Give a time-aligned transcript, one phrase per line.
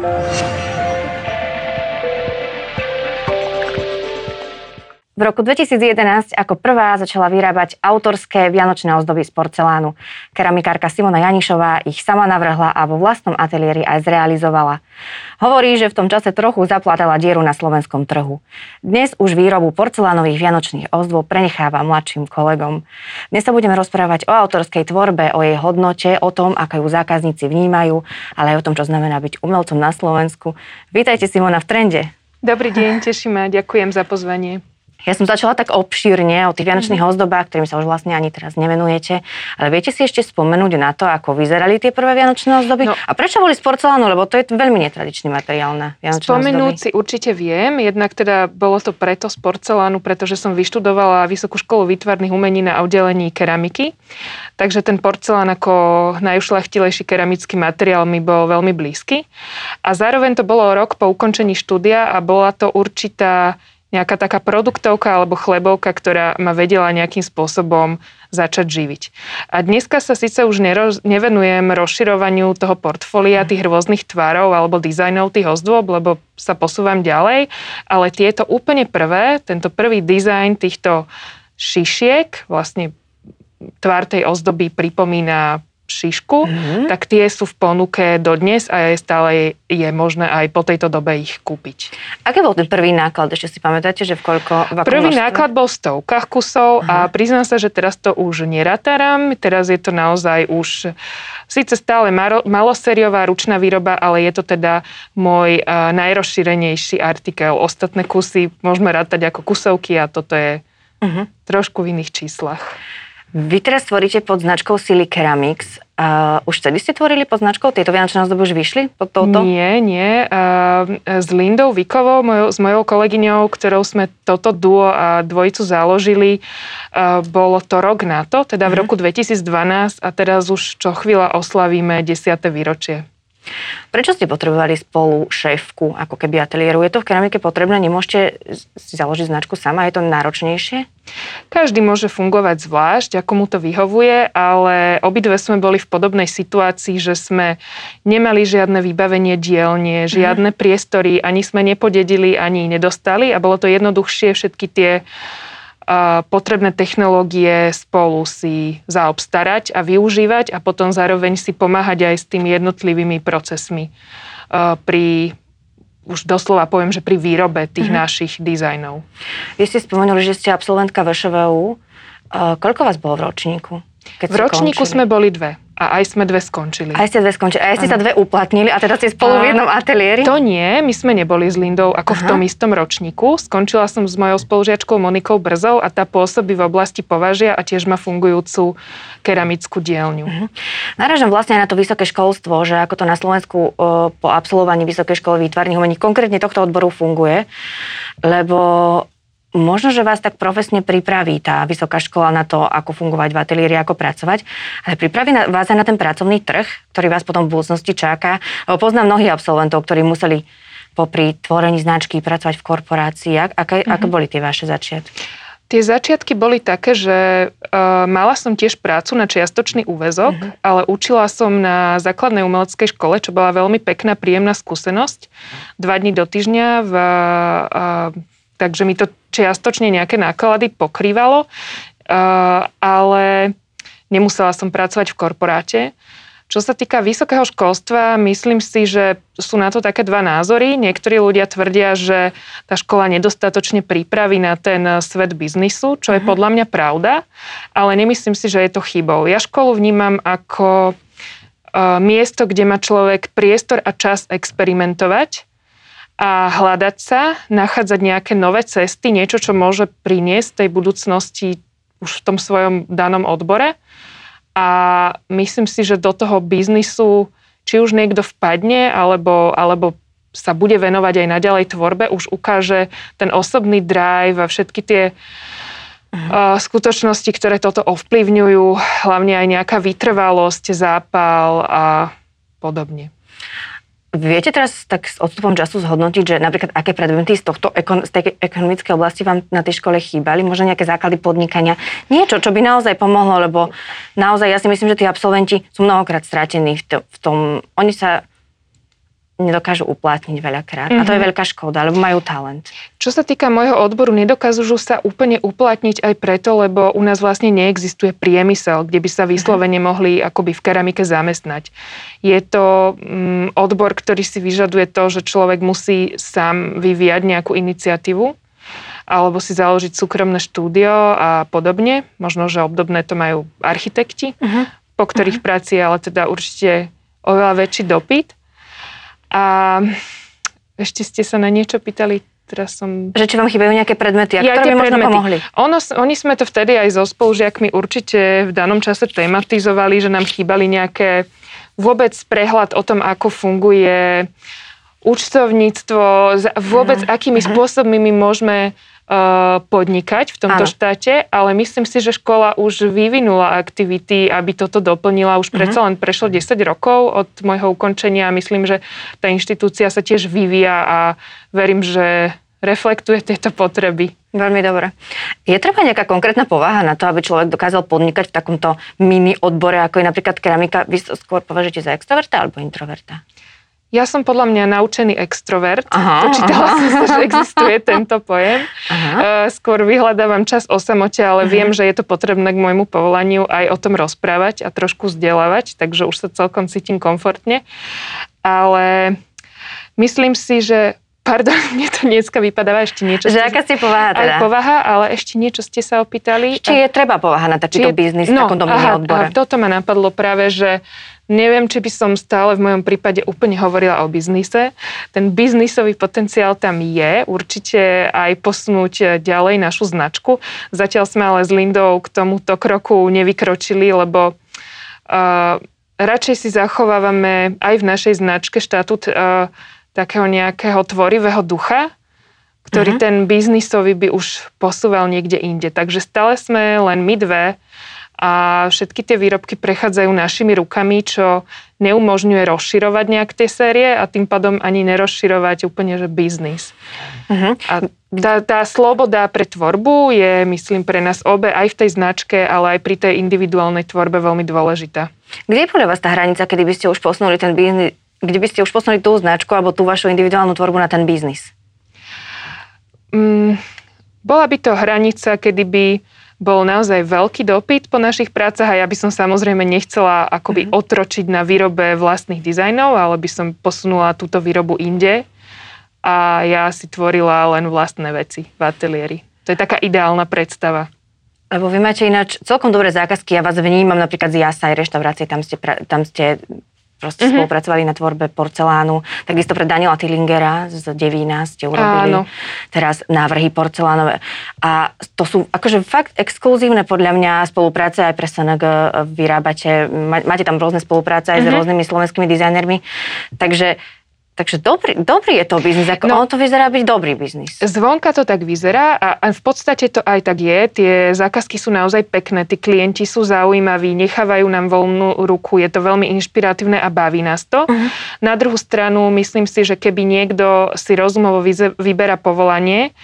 [0.00, 0.97] Thank you.
[5.18, 9.98] V roku 2011 ako prvá začala vyrábať autorské vianočné ozdoby z porcelánu.
[10.30, 14.78] Keramikárka Simona Janišová ich sama navrhla a vo vlastnom ateliéri aj zrealizovala.
[15.42, 18.38] Hovorí, že v tom čase trochu zaplatala dieru na slovenskom trhu.
[18.78, 22.86] Dnes už výrobu porcelánových vianočných ozdôb prenecháva mladším kolegom.
[23.34, 27.50] Dnes sa budeme rozprávať o autorskej tvorbe, o jej hodnote, o tom, ako ju zákazníci
[27.50, 28.06] vnímajú,
[28.38, 30.54] ale aj o tom, čo znamená byť umelcom na Slovensku.
[30.94, 32.02] Vítajte Simona v Trende.
[32.38, 34.62] Dobrý deň, teším ma, ďakujem za pozvanie.
[35.06, 37.14] Ja som začala tak obšírne o tých vianočných mm-hmm.
[37.14, 39.22] ozdobách, ktorým sa už vlastne ani teraz nevenujete.
[39.54, 42.90] Ale viete si ešte spomenúť na to, ako vyzerali tie prvé vianočné ozdoby?
[42.90, 44.10] No, a prečo boli z porcelánu?
[44.10, 46.82] Lebo to je veľmi netradičný materiál na vianočné Spomenúť ozdoby.
[46.82, 47.78] si určite viem.
[47.78, 52.82] Jednak teda bolo to preto z porcelánu, pretože som vyštudovala Vysokú školu výtvarných umení na
[52.82, 53.94] oddelení keramiky.
[54.58, 55.72] Takže ten porcelán ako
[56.18, 59.22] najušlachtilejší keramický materiál mi bol veľmi blízky.
[59.86, 65.16] A zároveň to bolo rok po ukončení štúdia a bola to určitá nejaká taká produktovka
[65.16, 67.96] alebo chlebovka, ktorá ma vedela nejakým spôsobom
[68.28, 69.02] začať živiť.
[69.48, 75.32] A dneska sa síce už nero, nevenujem rozširovaniu toho portfólia, tých rôznych tvarov alebo dizajnov
[75.32, 77.48] tých ozdôb, lebo sa posúvam ďalej,
[77.88, 81.08] ale tieto úplne prvé, tento prvý dizajn týchto
[81.56, 82.92] šišiek, vlastne
[83.80, 86.82] tvár tej ozdoby pripomína šišku, mm-hmm.
[86.92, 89.30] tak tie sú v ponuke dodnes a je stále
[89.68, 91.96] je možné aj po tejto dobe ich kúpiť.
[92.28, 93.32] Aký bol ten prvý náklad?
[93.32, 94.54] Ešte si pamätáte, že v koľko?
[94.68, 95.24] V prvý množstve?
[95.24, 96.92] náklad bol v stovkách kusov uh-huh.
[96.92, 97.10] a mhm.
[97.10, 99.32] priznám sa, že teraz to už nerataram.
[99.34, 100.92] Teraz je to naozaj už
[101.48, 102.12] síce stále
[102.44, 104.84] maloseriová ručná výroba, ale je to teda
[105.16, 107.56] môj uh, najrozšírenejší artikel.
[107.56, 110.60] Ostatné kusy môžeme rátať ako kusovky a toto je
[111.00, 111.24] uh-huh.
[111.48, 112.60] trošku v iných číslach.
[113.36, 115.84] Vy teraz tvoríte pod značkou Silly Ceramics.
[116.00, 117.74] Uh, už vtedy ste tvorili pod značkou?
[117.76, 119.44] Tieto vianočné ozdoby už vyšli pod touto?
[119.44, 120.24] Nie, nie.
[120.24, 126.40] Uh, s Lindou Vikovou, mojou, s mojou kolegyňou, ktorou sme toto duo a dvojicu založili,
[126.96, 128.80] uh, bolo to rok na to, teda v uh-huh.
[128.88, 132.32] roku 2012 a teraz už čo chvíľa oslavíme 10.
[132.48, 133.04] výročie.
[133.88, 136.84] Prečo ste potrebovali spolu šéfku, ako keby ateliéru?
[136.84, 137.80] Je to v keramike potrebné?
[137.80, 138.40] Nemôžete
[138.76, 139.88] si založiť značku sama?
[139.88, 140.84] Je to náročnejšie?
[141.48, 147.00] Každý môže fungovať zvlášť, ako mu to vyhovuje, ale obidve sme boli v podobnej situácii,
[147.00, 147.56] že sme
[148.04, 150.12] nemali žiadne vybavenie dielne, mhm.
[150.12, 150.56] žiadne mm.
[150.56, 155.47] priestory, ani sme nepodedili, ani nedostali a bolo to jednoduchšie všetky tie uh,
[156.28, 162.52] potrebné technológie spolu si zaobstarať a využívať a potom zároveň si pomáhať aj s tými
[162.52, 163.88] jednotlivými procesmi
[164.84, 165.32] pri
[166.08, 168.00] už doslova poviem, že pri výrobe tých mm-hmm.
[168.00, 169.04] našich dizajnov.
[169.60, 171.76] Vy ste spomenuli, že ste absolventka VŠVU.
[172.32, 173.74] Koľko vás bolo v ročníku?
[174.16, 175.60] Keď v ročníku sme boli dve.
[175.78, 176.90] A aj sme dve skončili.
[176.90, 177.62] Aj ste dve skončili.
[177.62, 180.26] A aj ste sa dve uplatnili a teda ste spolu a v jednom ateliéri?
[180.26, 182.20] To nie, my sme neboli s Lindou ako Aha.
[182.20, 183.38] v tom istom ročníku.
[183.38, 187.86] Skončila som s mojou spolužiačkou Monikou Brzou a tá pôsobí v oblasti považia a tiež
[187.86, 188.74] má fungujúcu
[189.22, 190.26] keramickú dielňu.
[190.26, 190.48] Uh-huh.
[190.98, 193.78] Náražam vlastne na to vysoké školstvo, že ako to na Slovensku
[194.18, 197.46] po absolvovaní vysokej školy výtvarných umení konkrétne tohto odboru funguje,
[198.26, 198.58] lebo
[199.56, 203.74] možno, že vás tak profesne pripraví tá vysoká škola na to, ako fungovať v ateliéri,
[203.80, 204.44] ako pracovať,
[204.84, 208.44] ale pripraví vás aj na ten pracovný trh, ktorý vás potom v budúcnosti čaká.
[208.68, 210.44] Poznám mnohých absolventov, ktorí museli
[210.92, 213.34] popri tvorení značky pracovať v korporácii.
[213.38, 213.94] Aké, mm-hmm.
[213.94, 215.46] aké boli tie vaše začiatky?
[215.68, 220.64] Tie začiatky boli také, že uh, mala som tiež prácu na čiastočný úvezok, mm-hmm.
[220.64, 225.28] ale učila som na základnej umeleckej škole, čo bola veľmi pekná, príjemná skúsenosť.
[225.76, 228.16] Dva dní do týždňa v uh,
[228.58, 229.06] takže mi to
[229.38, 231.46] čiastočne nejaké náklady pokrývalo,
[232.82, 233.54] ale
[234.10, 235.80] nemusela som pracovať v korporáte.
[236.48, 240.80] Čo sa týka vysokého školstva, myslím si, že sú na to také dva názory.
[240.80, 242.32] Niektorí ľudia tvrdia, že
[242.64, 246.26] tá škola nedostatočne pripraví na ten svet biznisu, čo je mhm.
[246.26, 247.28] podľa mňa pravda,
[247.76, 249.28] ale nemyslím si, že je to chybou.
[249.28, 250.96] Ja školu vnímam ako
[252.00, 255.47] miesto, kde má človek priestor a čas experimentovať
[256.18, 261.62] a hľadať sa, nachádzať nejaké nové cesty, niečo, čo môže priniesť tej budúcnosti
[262.02, 263.78] už v tom svojom danom odbore.
[264.58, 264.66] A
[265.30, 267.30] myslím si, že do toho biznisu,
[267.62, 269.94] či už niekto vpadne, alebo, alebo
[270.34, 276.58] sa bude venovať aj naďalej tvorbe, už ukáže ten osobný drive a všetky tie uh,
[276.58, 278.66] skutočnosti, ktoré toto ovplyvňujú,
[279.06, 281.84] hlavne aj nejaká vytrvalosť, zápal a
[282.58, 283.14] podobne.
[284.08, 288.40] Viete teraz tak s odstupom času zhodnotiť, že napríklad aké predmety z, tohto, z tej
[288.40, 290.40] ekonomickej oblasti vám na tej škole chýbali?
[290.40, 291.76] Možno nejaké základy podnikania?
[292.08, 293.68] Niečo, čo by naozaj pomohlo, lebo
[294.16, 297.36] naozaj ja si myslím, že tí absolventi sú mnohokrát stratení v, to, v tom.
[297.76, 298.24] Oni sa
[299.38, 300.90] nedokážu uplatniť veľakrát.
[300.90, 301.02] Mm-hmm.
[301.02, 301.26] A to je mhm.
[301.30, 302.66] veľká škoda, lebo majú talent.
[302.98, 307.54] Čo sa týka môjho odboru, nedokážu sa úplne uplatniť aj preto, lebo u nás vlastne
[307.54, 309.30] neexistuje priemysel, kde by sa mhm.
[309.38, 311.70] vyslovene mohli akoby v keramike zamestnať.
[312.26, 318.34] Je to mm, odbor, ktorý si vyžaduje to, že človek musí sám vyvíjať nejakú iniciatívu
[319.08, 322.04] alebo si založiť súkromné štúdio a podobne.
[322.20, 324.68] Možno, že obdobné to majú architekti, uh-huh.
[325.00, 325.48] po ktorých uh-huh.
[325.48, 326.92] práci je ale teda určite
[327.24, 328.37] oveľa väčší dopyt.
[329.28, 329.42] A
[330.78, 333.12] ešte ste sa na niečo pýtali, teraz som...
[333.12, 335.08] Že či vám chýbajú nejaké predmety, a ja, ktoré by možno predmety.
[335.12, 335.36] pomohli?
[335.58, 340.24] Ono, oni sme to vtedy aj so spolužiakmi určite v danom čase tematizovali, že nám
[340.24, 341.28] chýbali nejaké
[341.78, 344.26] vôbec prehľad o tom, ako funguje
[345.06, 346.02] účtovníctvo,
[346.58, 347.14] vôbec uh-huh.
[347.14, 347.54] akými uh-huh.
[347.54, 348.74] spôsobmi my môžeme
[349.72, 350.70] podnikať v tomto ano.
[350.70, 355.40] štáte, ale myslím si, že škola už vyvinula aktivity, aby toto doplnila.
[355.40, 358.84] Už predsa len prešlo 10 rokov od môjho ukončenia a myslím, že
[359.24, 360.98] tá inštitúcia sa tiež vyvíja a
[361.56, 364.12] verím, že reflektuje tieto potreby.
[364.28, 364.92] Veľmi dobre.
[365.48, 369.80] Je treba nejaká konkrétna povaha na to, aby človek dokázal podnikať v takomto mini odbore,
[369.80, 370.84] ako je napríklad keramika?
[370.84, 373.24] Vy skôr považujete za extroverta alebo introverta?
[373.88, 375.88] Ja som podľa mňa naučený extrovert.
[375.88, 376.76] Aha, Dočítala aha.
[376.76, 378.68] som sa, že existuje tento pojem.
[378.92, 379.12] Aha.
[379.16, 381.52] Eh, skôr vyhľadávam čas o samote, ale aha.
[381.52, 385.80] viem, že je to potrebné k môjmu povolaniu aj o tom rozprávať a trošku vzdelávať,
[385.80, 387.64] takže už sa celkom cítim komfortne.
[388.44, 389.16] Ale
[389.96, 393.28] myslím si, že Pardon, mne to dneska vypadáva ešte niečo.
[393.28, 394.40] Že aká ste povaha teda?
[394.40, 396.56] Aj povaha, ale ešte niečo ste sa opýtali.
[396.56, 399.28] Či je treba povaha na takýto biznis no, v takomto aha, odbore?
[399.28, 400.80] Aha, toto ma napadlo práve, že
[401.28, 404.72] Neviem, či by som stále v mojom prípade úplne hovorila o biznise.
[405.12, 410.40] Ten biznisový potenciál tam je, určite aj posunúť ďalej našu značku.
[410.72, 415.60] Zatiaľ sme ale s Lindou k tomuto kroku nevykročili, lebo uh,
[416.00, 419.52] radšej si zachovávame aj v našej značke štatút uh,
[419.98, 421.90] takého nejakého tvorivého ducha,
[422.70, 423.02] ktorý uh-huh.
[423.02, 425.74] ten biznisový by už posúval niekde inde.
[425.74, 427.44] Takže stále sme len my dve
[428.18, 431.46] a všetky tie výrobky prechádzajú našimi rukami, čo
[431.78, 436.74] neumožňuje rozširovať nejak tie série a tým pádom ani nerozširovať úplne, že biznis.
[437.30, 437.54] Uh-huh.
[437.70, 442.38] A tá, tá sloboda pre tvorbu je, myslím, pre nás obe aj v tej značke,
[442.42, 445.14] ale aj pri tej individuálnej tvorbe veľmi dôležitá.
[445.46, 448.46] Kde je podľa vás tá hranica, kedy by ste už posunuli ten biznis, kde by
[448.50, 451.54] ste už posunuli tú značku alebo tú vašu individuálnu tvorbu na ten biznis?
[453.14, 453.56] Mm,
[454.26, 455.86] bola by to hranica, kedy by
[456.38, 460.78] bol naozaj veľký dopyt po našich prácach a ja by som samozrejme nechcela akoby mm-hmm.
[460.78, 465.26] otročiť na výrobe vlastných dizajnov, ale by som posunula túto výrobu inde
[465.98, 469.18] a ja si tvorila len vlastné veci v ateliéri.
[469.50, 470.86] To je taká ideálna predstava.
[471.48, 475.40] Lebo vy máte ináč celkom dobré zákazky, ja vás vnímam napríklad z Jasaj reštaurácie, tam
[475.40, 475.56] ste,
[475.88, 476.38] tam ste
[476.98, 477.46] proste mm-hmm.
[477.46, 479.06] spolupracovali na tvorbe porcelánu.
[479.24, 482.26] Takisto pre Daniela Tillingera z Devína ste urobili Áno.
[482.74, 484.18] teraz návrhy porcelánové.
[484.58, 488.64] A to sú akože fakt exkluzívne podľa mňa spolupráce aj pre SNG
[489.14, 489.86] vyrábate.
[490.26, 491.46] Máte tam rôzne spolupráce aj mm-hmm.
[491.46, 491.56] s mhm.
[491.56, 492.76] rôznymi slovenskými dizajnermi.
[493.38, 493.78] Takže
[494.38, 497.58] Takže dobrý, dobrý je to biznis, ako no, ono to vyzerá byť dobrý biznis.
[497.58, 500.58] Zvonka to tak vyzerá a, a v podstate to aj tak je.
[500.78, 505.82] Tie zákazky sú naozaj pekné, tí klienti sú zaujímaví, nechávajú nám voľnú ruku, je to
[505.82, 507.66] veľmi inšpiratívne a baví nás to.
[507.66, 507.90] Uh-huh.
[508.22, 511.42] Na druhú stranu myslím si, že keby niekto si rozumovo
[511.74, 512.94] vyberá povolanie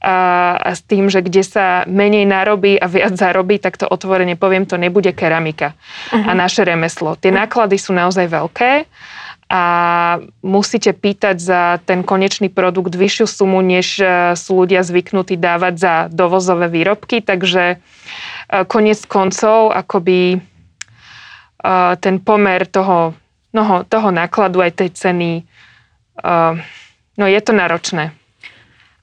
[0.00, 4.40] a, a s tým, že kde sa menej narobí a viac zarobí, tak to otvorene
[4.40, 6.24] poviem, to nebude keramika uh-huh.
[6.24, 7.12] a naše remeslo.
[7.20, 8.88] Tie náklady sú naozaj veľké
[9.48, 9.64] a
[10.44, 14.04] musíte pýtať za ten konečný produkt vyššiu sumu, než e,
[14.36, 17.76] sú ľudia zvyknutí dávať za dovozové výrobky, takže e,
[18.68, 20.38] konec koncov akoby e,
[21.96, 23.16] ten pomer toho,
[23.56, 25.30] no, toho nákladu aj tej ceny,
[27.14, 28.10] no je to náročné.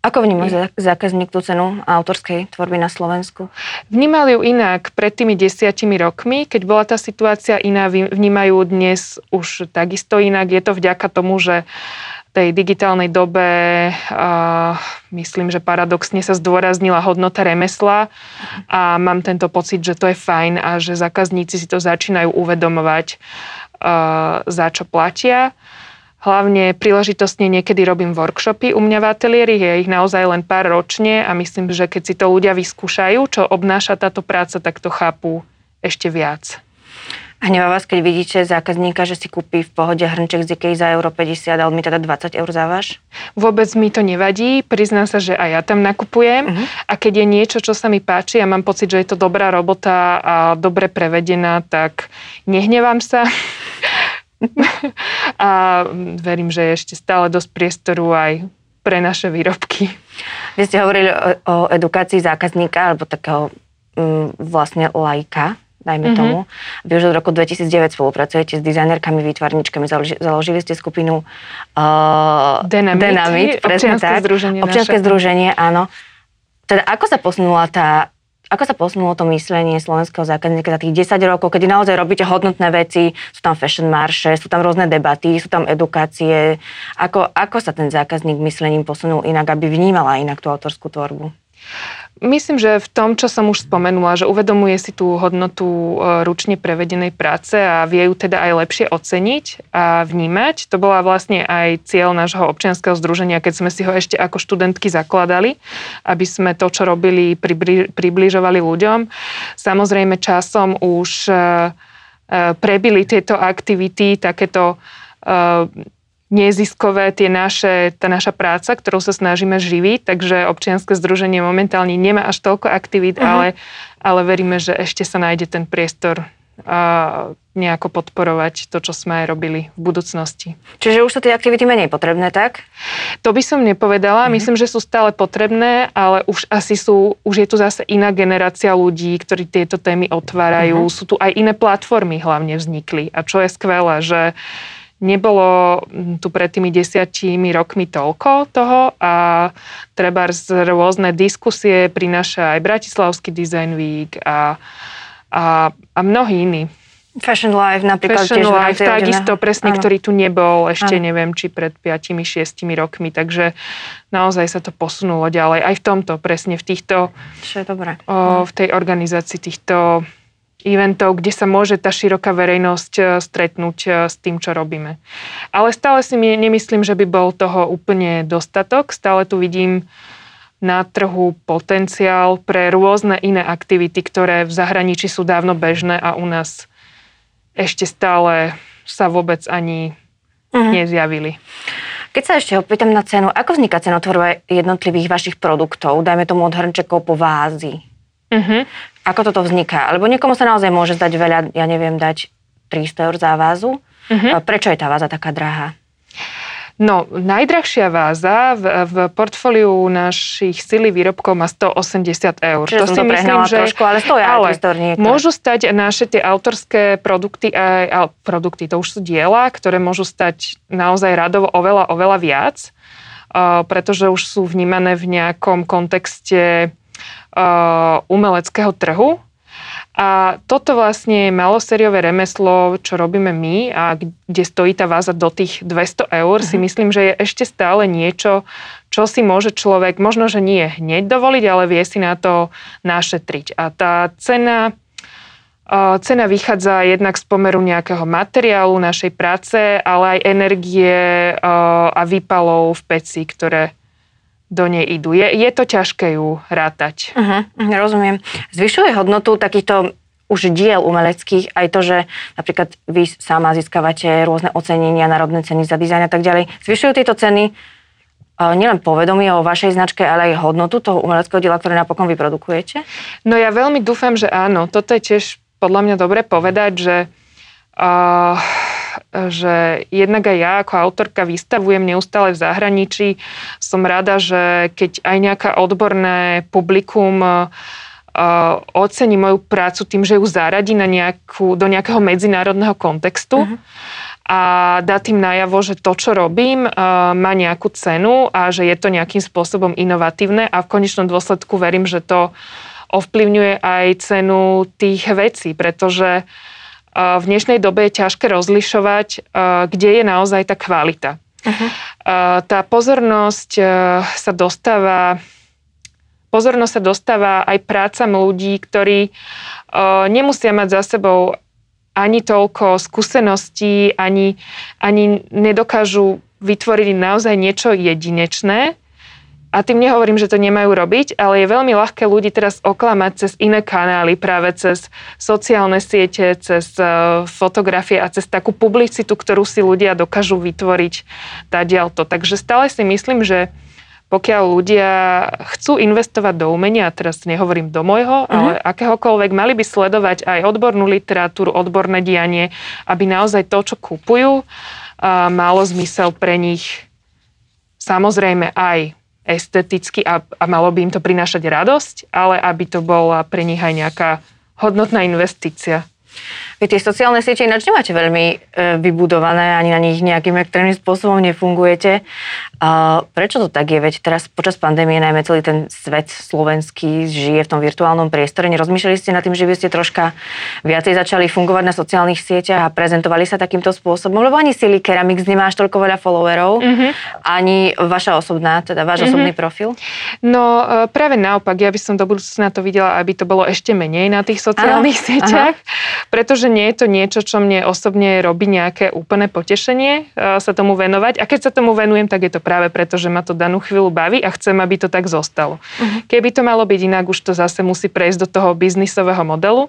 [0.06, 3.50] Ako vníma zákazník tú cenu autorskej tvorby na Slovensku?
[3.90, 6.46] Vnímal ju inak pred tými desiatimi rokmi.
[6.46, 10.54] Keď bola tá situácia iná, vnímajú dnes už takisto inak.
[10.54, 11.66] Je to vďaka tomu, že
[12.38, 13.48] tej digitálnej dobe
[13.90, 14.76] uh,
[15.16, 18.12] myslím, že paradoxne sa zdôraznila hodnota remesla
[18.68, 23.16] a mám tento pocit, že to je fajn a že zákazníci si to začínajú uvedomovať,
[23.16, 25.56] uh, za čo platia.
[26.26, 31.22] Hlavne príležitostne niekedy robím workshopy u mňa v ateliéri, je ich naozaj len pár ročne
[31.22, 35.46] a myslím, že keď si to ľudia vyskúšajú, čo obnáša táto práca, tak to chápu
[35.86, 36.66] ešte viac.
[37.46, 40.90] A hnevá vás, keď vidíte zákazníka, že si kúpi v pohode hrnček z Ikei za
[40.98, 42.98] euro 50, ale mi teda 20 eur za váš?
[43.38, 46.66] Vôbec mi to nevadí, priznám sa, že aj ja tam nakupujem uh-huh.
[46.90, 49.54] a keď je niečo, čo sa mi páči a mám pocit, že je to dobrá
[49.54, 52.10] robota a dobre prevedená, tak
[52.50, 53.30] nehnevám sa.
[55.46, 55.50] a
[56.20, 58.34] verím, že je ešte stále dosť priestoru aj
[58.86, 59.90] pre naše výrobky.
[60.56, 61.18] Vy ste hovorili o,
[61.50, 63.50] o edukácii zákazníka alebo takého
[63.98, 66.18] mm, vlastne lajka, dajme mm-hmm.
[66.18, 66.38] tomu.
[66.86, 73.02] Vy už od roku 2009 spolupracujete s dizajnerkami, výtvarničkami, založili, založili ste skupinu uh, Dynamit,
[73.02, 74.22] Dynamit presne občianske tak.
[74.22, 75.04] združenie Občianske naše.
[75.06, 75.90] združenie, áno.
[76.66, 78.15] Teda ako sa posunula tá
[78.56, 82.72] ako sa posunulo to myslenie slovenského zákazníka za tých 10 rokov, kedy naozaj robíte hodnotné
[82.72, 86.58] veci, sú tam fashion marše, sú tam rôzne debaty, sú tam edukácie.
[86.96, 91.45] Ako, ako sa ten zákazník myslením posunul inak, aby vnímala inak tú autorskú tvorbu?
[92.24, 96.56] Myslím, že v tom, čo som už spomenula, že uvedomuje si tú hodnotu e, ručne
[96.56, 100.72] prevedenej práce a vie ju teda aj lepšie oceniť a vnímať.
[100.72, 104.88] To bola vlastne aj cieľ nášho občianskeho združenia, keď sme si ho ešte ako študentky
[104.88, 105.60] zakladali,
[106.08, 107.36] aby sme to, čo robili,
[107.92, 109.12] približovali ľuďom.
[109.60, 111.40] Samozrejme časom už e, e,
[112.56, 114.80] prebili tieto aktivity, takéto
[116.34, 122.26] neziskové tie naše, tá naša práca, ktorou sa snažíme živiť, takže občianske združenie momentálne nemá
[122.26, 123.30] až toľko aktivít, uh-huh.
[123.30, 123.48] ale,
[124.02, 126.26] ale veríme, že ešte sa nájde ten priestor
[126.64, 130.56] a nejako podporovať to, čo sme aj robili v budúcnosti.
[130.80, 132.64] Čiže už sú tie aktivity menej potrebné, tak?
[133.28, 134.28] To by som nepovedala.
[134.28, 134.36] Uh-huh.
[134.40, 138.72] Myslím, že sú stále potrebné, ale už asi sú, už je tu zase iná generácia
[138.72, 140.88] ľudí, ktorí tieto témy otvárajú.
[140.88, 140.96] Uh-huh.
[140.96, 143.12] Sú tu aj iné platformy hlavne vznikli.
[143.12, 144.32] A čo je skvelé, že
[145.06, 145.86] Nebolo
[146.18, 149.14] tu pred tými desiatimi rokmi toľko toho a
[149.94, 154.58] treba z rôzne diskusie prináša aj Bratislavský Design Week a,
[155.30, 156.66] a, a mnohí iní.
[157.16, 159.80] Fashion Life napríklad Fashion tiež Life, takisto presne, ano.
[159.80, 161.06] ktorý tu nebol ešte Ano.
[161.08, 163.56] neviem, či pred 5-6 rokmi, takže
[164.12, 165.64] naozaj sa to posunulo ďalej.
[165.64, 167.96] Aj v tomto, presne v týchto, Čo je dobré.
[168.04, 170.04] o, v tej organizácii týchto
[170.64, 174.98] eventov, kde sa môže tá široká verejnosť e, stretnúť e, s tým, čo robíme.
[175.54, 178.96] Ale stále si my nemyslím, že by bol toho úplne dostatok.
[178.96, 179.86] Stále tu vidím
[180.64, 186.26] na trhu potenciál pre rôzne iné aktivity, ktoré v zahraničí sú dávno bežné a u
[186.26, 186.66] nás
[187.54, 189.94] ešte stále sa vôbec ani
[190.50, 190.72] uh-huh.
[190.74, 191.38] nezjavili.
[192.16, 196.56] Keď sa ešte opýtam na cenu, ako vzniká cenotvorba jednotlivých vašich produktov, dajme tomu od
[196.56, 197.84] hrnčekov po vázy?
[198.32, 198.64] Uh-huh.
[199.06, 199.94] Ako toto vzniká?
[199.94, 202.34] Lebo niekomu sa naozaj môže zdať veľa, ja neviem, dať
[202.74, 203.78] 300 eur za vázu.
[204.10, 204.42] Uh-huh.
[204.42, 205.78] Prečo je tá váza taká drahá?
[206.76, 212.68] No, najdrahšia váza v, v portfóliu našich sily výrobkov má 180 eur.
[212.68, 213.58] Čiže to si to myslím, že...
[213.64, 218.92] Trošku, ale stoja ale aj môžu stať naše tie autorské produkty, aj, produkty, to už
[218.92, 222.58] sú diela, ktoré môžu stať naozaj radovo oveľa, oveľa viac,
[223.72, 226.76] pretože už sú vnímané v nejakom kontexte
[228.08, 229.20] umeleckého trhu.
[229.96, 235.32] A toto vlastne je maloseriové remeslo, čo robíme my a kde stojí tá váza do
[235.32, 236.64] tých 200 eur, si mhm.
[236.68, 238.44] myslím, že je ešte stále niečo,
[238.92, 242.52] čo si môže človek, možno, že nie hneď dovoliť, ale vie si na to
[242.84, 243.56] našetriť.
[243.56, 244.76] A tá cena
[246.06, 250.94] Cena vychádza jednak z pomeru nejakého materiálu našej práce, ale aj energie
[251.42, 253.74] a výpalov v peci, ktoré
[254.56, 255.12] do nej idú.
[255.12, 257.12] Je, je to ťažké ju rátať.
[257.12, 258.24] Uh-huh, rozumiem.
[258.56, 259.92] Zvyšuje hodnotu takýchto
[260.26, 261.98] už diel umeleckých, aj to, že
[262.34, 266.50] napríklad vy sama získavate rôzne ocenenia, národné ceny za dizajn a tak ďalej.
[266.66, 267.54] Zvyšujú tieto ceny
[268.36, 272.84] nielen povedomie o vašej značke, ale aj hodnotu toho umeleckého diela, ktoré napokon vyprodukujete?
[273.24, 274.68] No ja veľmi dúfam, že áno.
[274.68, 276.96] Toto je tiež podľa mňa dobre povedať, že
[277.80, 278.36] uh,
[279.12, 283.08] že jednak aj ja ako autorka vystavujem neustále v zahraničí.
[283.60, 287.50] Som rada, že keď aj nejaká odborné publikum uh,
[288.72, 293.44] ocení moju prácu tým, že ju zaradí na nejakú, do nejakého medzinárodného kontextu.
[293.44, 293.60] Uh-huh
[294.26, 298.74] a dá tým najavo, že to, čo robím, uh, má nejakú cenu a že je
[298.74, 302.34] to nejakým spôsobom inovatívne a v konečnom dôsledku verím, že to
[302.90, 306.55] ovplyvňuje aj cenu tých vecí, pretože uh,
[306.96, 309.28] v dnešnej dobe je ťažké rozlišovať,
[309.68, 311.20] kde je naozaj tá kvalita.
[311.44, 311.70] Uh-huh.
[312.48, 313.52] Tá pozornosť
[314.16, 315.20] sa dostáva
[316.32, 319.12] pozornosť sa dostáva aj prácam ľudí, ktorí
[320.12, 321.36] nemusia mať za sebou
[321.96, 324.36] ani toľko skúseností, ani,
[324.84, 328.76] ani nedokážu vytvoriť naozaj niečo jedinečné,
[329.56, 333.32] a tým nehovorím, že to nemajú robiť, ale je veľmi ľahké ľudí teraz oklamať cez
[333.40, 336.84] iné kanály, práve cez sociálne siete, cez e,
[337.24, 341.08] fotografie a cez takú publicitu, ktorú si ľudia dokážu vytvoriť
[341.48, 342.04] tá to.
[342.04, 343.48] Takže stále si myslím, že
[344.12, 344.92] pokiaľ ľudia
[345.56, 348.36] chcú investovať do umenia, teraz nehovorím do môjho, uh-huh.
[348.36, 352.52] ale akéhokoľvek, mali by sledovať aj odbornú literatúru, odborné dianie,
[352.86, 354.44] aby naozaj to, čo kupujú,
[355.32, 356.86] malo zmysel pre nich
[357.86, 363.26] samozrejme aj esteticky a, a malo by im to prinášať radosť, ale aby to bola
[363.26, 364.10] pre nich aj nejaká
[364.62, 365.84] hodnotná investícia.
[366.56, 368.36] Vy tie sociálne siete ináč nemáte veľmi e,
[368.80, 372.00] vybudované, ani na nich nejakým extrémnym spôsobom nefungujete.
[372.64, 373.84] A prečo to tak je?
[373.84, 378.48] Veď teraz počas pandémie najmä celý ten svet slovenský žije v tom virtuálnom priestore.
[378.48, 380.16] Nerozmýšľali ste nad tým, že by ste troška
[380.64, 384.24] viacej začali fungovať na sociálnych sieťach a prezentovali sa takýmto spôsobom?
[384.24, 386.92] Lebo ani Silly Keramics nemá až toľko veľa followerov, mm-hmm.
[387.28, 389.12] ani vaša osobná, teda váš mm-hmm.
[389.12, 389.70] osobný profil.
[390.24, 393.76] No e, práve naopak, ja by som do budúcna to videla, aby to bolo ešte
[393.76, 395.08] menej na tých sociálnych ano.
[395.12, 395.56] sieťach,
[396.08, 400.52] pretože že nie je to niečo, čo mne osobne robí nejaké úplné potešenie e, sa
[400.56, 401.20] tomu venovať.
[401.20, 403.92] A keď sa tomu venujem, tak je to práve preto, že ma to danú chvíľu
[403.92, 405.60] baví a chcem, aby to tak zostalo.
[405.60, 406.00] Uh-huh.
[406.08, 409.68] Keby to malo byť inak, už to zase musí prejsť do toho biznisového modelu.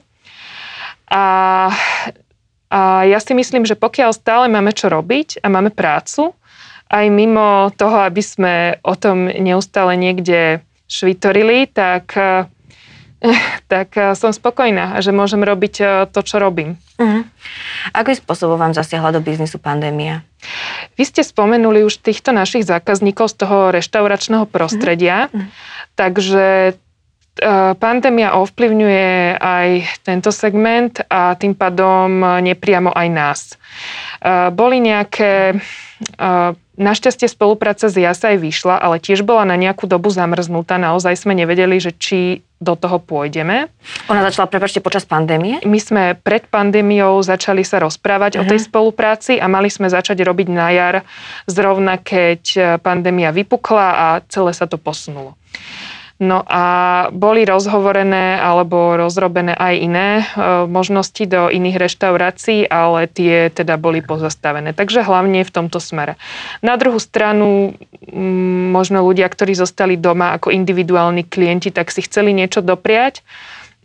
[1.10, 1.24] A,
[2.70, 6.30] a ja si myslím, že pokiaľ stále máme čo robiť a máme prácu,
[6.86, 8.54] aj mimo toho, aby sme
[8.86, 12.14] o tom neustále niekde švitorili, tak
[13.72, 16.76] tak eh, som spokojná, že môžem robiť eh, to, čo robím.
[16.96, 17.24] Uh-huh.
[17.92, 20.24] Akým spôsobom vám zasiahla do biznisu pandémia?
[20.96, 25.48] Vy ste spomenuli už týchto našich zákazníkov z toho reštauračného prostredia, uh-huh.
[25.96, 29.68] takže eh, pandémia ovplyvňuje aj
[30.04, 33.40] tento segment a tým pádom nepriamo aj nás.
[34.56, 35.60] Boli nejaké
[36.76, 40.76] Našťastie spolupráca s JASA aj vyšla, ale tiež bola na nejakú dobu zamrznutá.
[40.76, 43.68] Naozaj sme nevedeli, že či do toho pôjdeme.
[44.08, 45.60] Ona začala, prepačte, počas pandémie?
[45.68, 48.44] My sme pred pandémiou začali sa rozprávať uh-huh.
[48.44, 48.66] o tej mhm.
[48.72, 50.96] spolupráci a mali sme začať robiť na jar,
[51.44, 55.36] zrovna keď pandémia vypukla a celé sa to posunulo.
[56.16, 56.64] No a
[57.12, 60.24] boli rozhovorené alebo rozrobené aj iné e,
[60.64, 64.72] možnosti do iných reštaurácií, ale tie teda boli pozastavené.
[64.72, 66.16] Takže hlavne v tomto smere.
[66.64, 67.76] Na druhú stranu,
[68.72, 73.20] možno ľudia, ktorí zostali doma ako individuálni klienti, tak si chceli niečo dopriať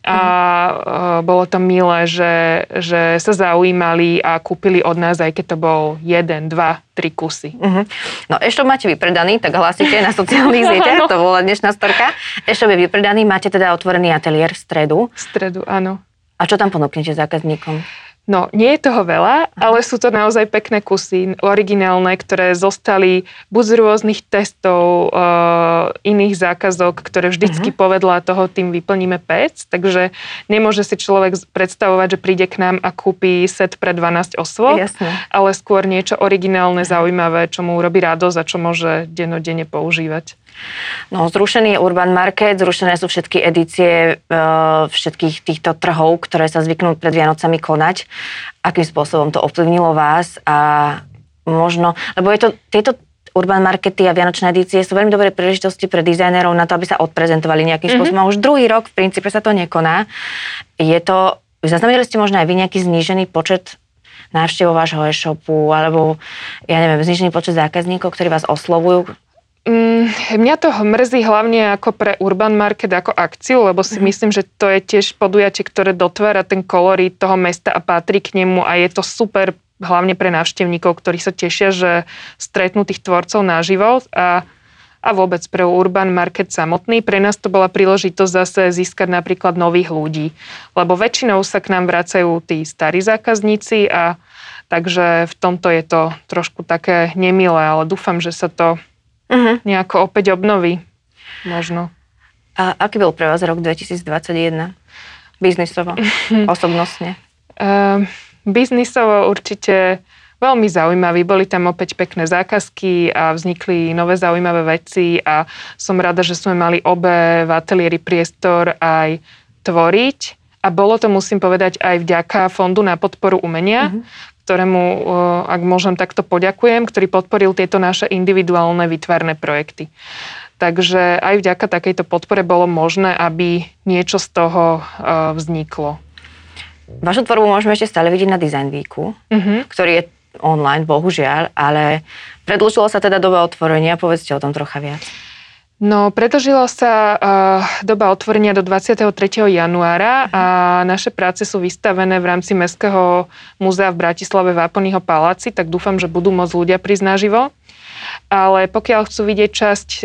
[0.02, 5.46] a uh, bolo to milé, že, že sa zaujímali a kúpili od nás, aj keď
[5.54, 7.54] to bol jeden, dva, tri kusy.
[7.54, 7.86] Uh-huh.
[8.26, 12.18] No ešte máte vypredaný, tak hlásite na sociálnych sieťach, to bola dnešná storka.
[12.50, 14.98] Ešte je vypredaný, máte teda otvorený ateliér v stredu.
[15.14, 16.02] V stredu, áno.
[16.42, 17.86] A čo tam ponúknete zákazníkom?
[18.30, 23.64] No, nie je toho veľa, ale sú to naozaj pekné kusy, originálne, ktoré zostali buď
[23.66, 27.82] z rôznych testov, uh, iných zákazok, ktoré vždycky uh-huh.
[27.82, 30.14] povedla toho, tým vyplníme pec, takže
[30.54, 35.10] nemôže si človek predstavovať, že príde k nám a kúpi set pre 12 osôb, Jasne.
[35.34, 40.38] ale skôr niečo originálne, zaujímavé, čo mu urobí radosť a čo môže dennodenne používať.
[41.12, 44.40] No, zrušený je Urban Market, zrušené sú všetky edície e,
[44.88, 48.08] všetkých týchto trhov, ktoré sa zvyknú pred Vianocami konať.
[48.64, 51.00] Akým spôsobom to ovplyvnilo vás a
[51.44, 52.92] možno, lebo je to, tieto
[53.32, 57.00] Urban Markety a Vianočné edície sú veľmi dobré príležitosti pre dizajnerov na to, aby sa
[57.00, 58.12] odprezentovali nejakým mm-hmm.
[58.12, 58.22] spôsobom.
[58.24, 60.04] A už druhý rok v princípe sa to nekoná.
[60.76, 63.80] Je to, zaznamenali ste možno aj vy nejaký znížený počet
[64.36, 66.20] návštevov vášho e-shopu, alebo
[66.68, 69.12] ja neviem, znižený počet zákazníkov, ktorí vás oslovujú,
[69.68, 74.06] mňa to mrzí hlavne ako pre Urban Market ako akciu, lebo si mm.
[74.10, 78.42] myslím, že to je tiež podujatie, ktoré dotvára ten kolorít toho mesta a patrí k
[78.42, 81.92] nemu a je to super hlavne pre návštevníkov, ktorí sa tešia, že
[82.38, 84.46] stretnú tých tvorcov naživo a,
[85.02, 87.02] a vôbec pre Urban Market samotný.
[87.02, 90.34] Pre nás to bola príležitosť zase získať napríklad nových ľudí,
[90.74, 94.18] lebo väčšinou sa k nám vracajú tí starí zákazníci a
[94.70, 98.82] takže v tomto je to trošku také nemilé, ale dúfam, že sa to
[99.32, 99.64] uh-huh.
[99.64, 100.84] nejako opäť obnoví.
[101.48, 101.88] Možno.
[102.60, 104.76] A aký bol pre vás rok 2021?
[105.42, 105.96] Biznisovo,
[106.54, 107.16] osobnostne?
[107.56, 108.04] Uh,
[108.44, 110.04] biznisovo určite
[110.44, 111.24] veľmi zaujímavý.
[111.24, 115.48] Boli tam opäť pekné zákazky a vznikli nové zaujímavé veci a
[115.80, 119.22] som rada, že sme mali obe v ateliéri priestor aj
[119.66, 120.20] tvoriť.
[120.62, 125.08] A bolo to, musím povedať, aj vďaka Fondu na podporu umenia, uh-huh ktorému,
[125.48, 129.88] ak môžem takto poďakujem, ktorý podporil tieto naše individuálne vytvarné projekty.
[130.60, 134.84] Takže aj vďaka takejto podpore bolo možné, aby niečo z toho
[135.40, 136.04] vzniklo.
[137.00, 139.64] Vašu tvorbu môžeme ešte stále vidieť na Design Weeku, uh-huh.
[139.72, 140.08] ktorý je
[140.44, 142.04] online, bohužiaľ, ale
[142.44, 143.96] predlžilo sa teda doba otvorenia.
[143.96, 145.00] Povedzte o tom trocha viac.
[145.82, 147.18] No, predlžila sa uh,
[147.82, 149.02] doba otvorenia do 23.
[149.50, 150.44] januára a
[150.86, 153.26] naše práce sú vystavené v rámci Mestského
[153.58, 157.50] múzea v Bratislave v Aponyho paláci, tak dúfam, že budú môcť ľudia prísť naživo.
[158.30, 160.02] ale pokiaľ chcú vidieť časť e,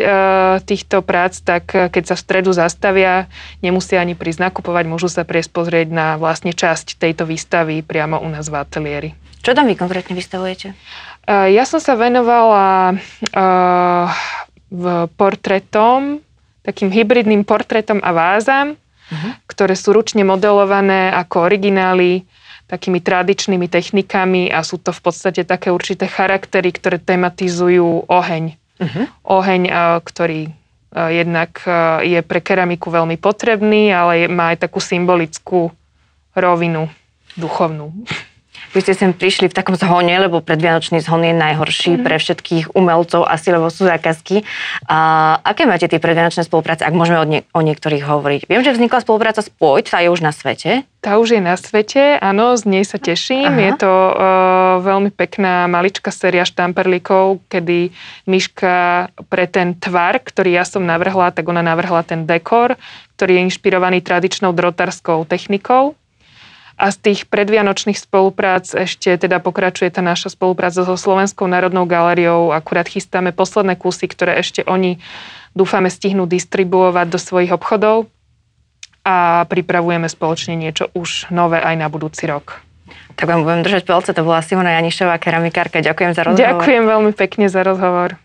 [0.65, 3.25] týchto prác, tak e, keď sa v stredu zastavia,
[3.61, 8.29] nemusia ani prísť nakupovať, môžu sa priesť pozrieť na vlastne časť tejto výstavy priamo u
[8.29, 9.09] nás v ateliéri.
[9.41, 10.73] Čo tam vy konkrétne vystavujete?
[10.73, 12.95] E, ja som sa venovala e,
[14.67, 16.19] v portretom,
[16.67, 19.31] takým hybridným portretom a vázam, uh-huh.
[19.47, 22.27] ktoré sú ručne modelované ako originály
[22.67, 28.59] takými tradičnými technikami a sú to v podstate také určité charaktery, ktoré tematizujú oheň.
[28.77, 29.05] Uh-huh.
[29.23, 30.51] Oheň, e, ktorý e,
[30.91, 31.71] jednak e,
[32.11, 35.71] je pre keramiku veľmi potrebný, ale má aj takú symbolickú
[36.35, 36.91] rovinu
[37.39, 37.95] duchovnú.
[38.77, 42.05] Vy ste sem prišli v takom zhone, lebo predvianočný zhon je najhorší mm-hmm.
[42.05, 44.45] pre všetkých umelcov asi, lebo sú zákazky.
[44.85, 44.97] A
[45.41, 48.45] aké máte tie predvianočné spolupráce, ak môžeme o, nie, o niektorých hovoriť?
[48.45, 50.85] Viem, že vznikla spolupráca s Pojď, tá je už na svete.
[51.01, 53.49] Tá už je na svete, áno, z nej sa teším.
[53.49, 53.65] Aha.
[53.65, 54.13] Je to uh,
[54.85, 57.89] veľmi pekná maličká séria štamperlíkov, kedy
[58.29, 62.77] Myška pre ten tvar, ktorý ja som navrhla, tak ona navrhla ten dekor,
[63.17, 65.97] ktorý je inšpirovaný tradičnou drotárskou technikou
[66.77, 72.53] a z tých predvianočných spoluprác ešte teda pokračuje tá naša spolupráca so Slovenskou národnou galériou.
[72.53, 75.01] Akurát chystáme posledné kusy, ktoré ešte oni
[75.57, 78.05] dúfame stihnú distribuovať do svojich obchodov
[79.01, 82.61] a pripravujeme spoločne niečo už nové aj na budúci rok.
[83.17, 85.81] Tak vám budem držať palce, to bola Simona Janišová, keramikárka.
[85.81, 86.45] Ďakujem za rozhovor.
[86.45, 88.21] Ďakujem veľmi pekne za rozhovor.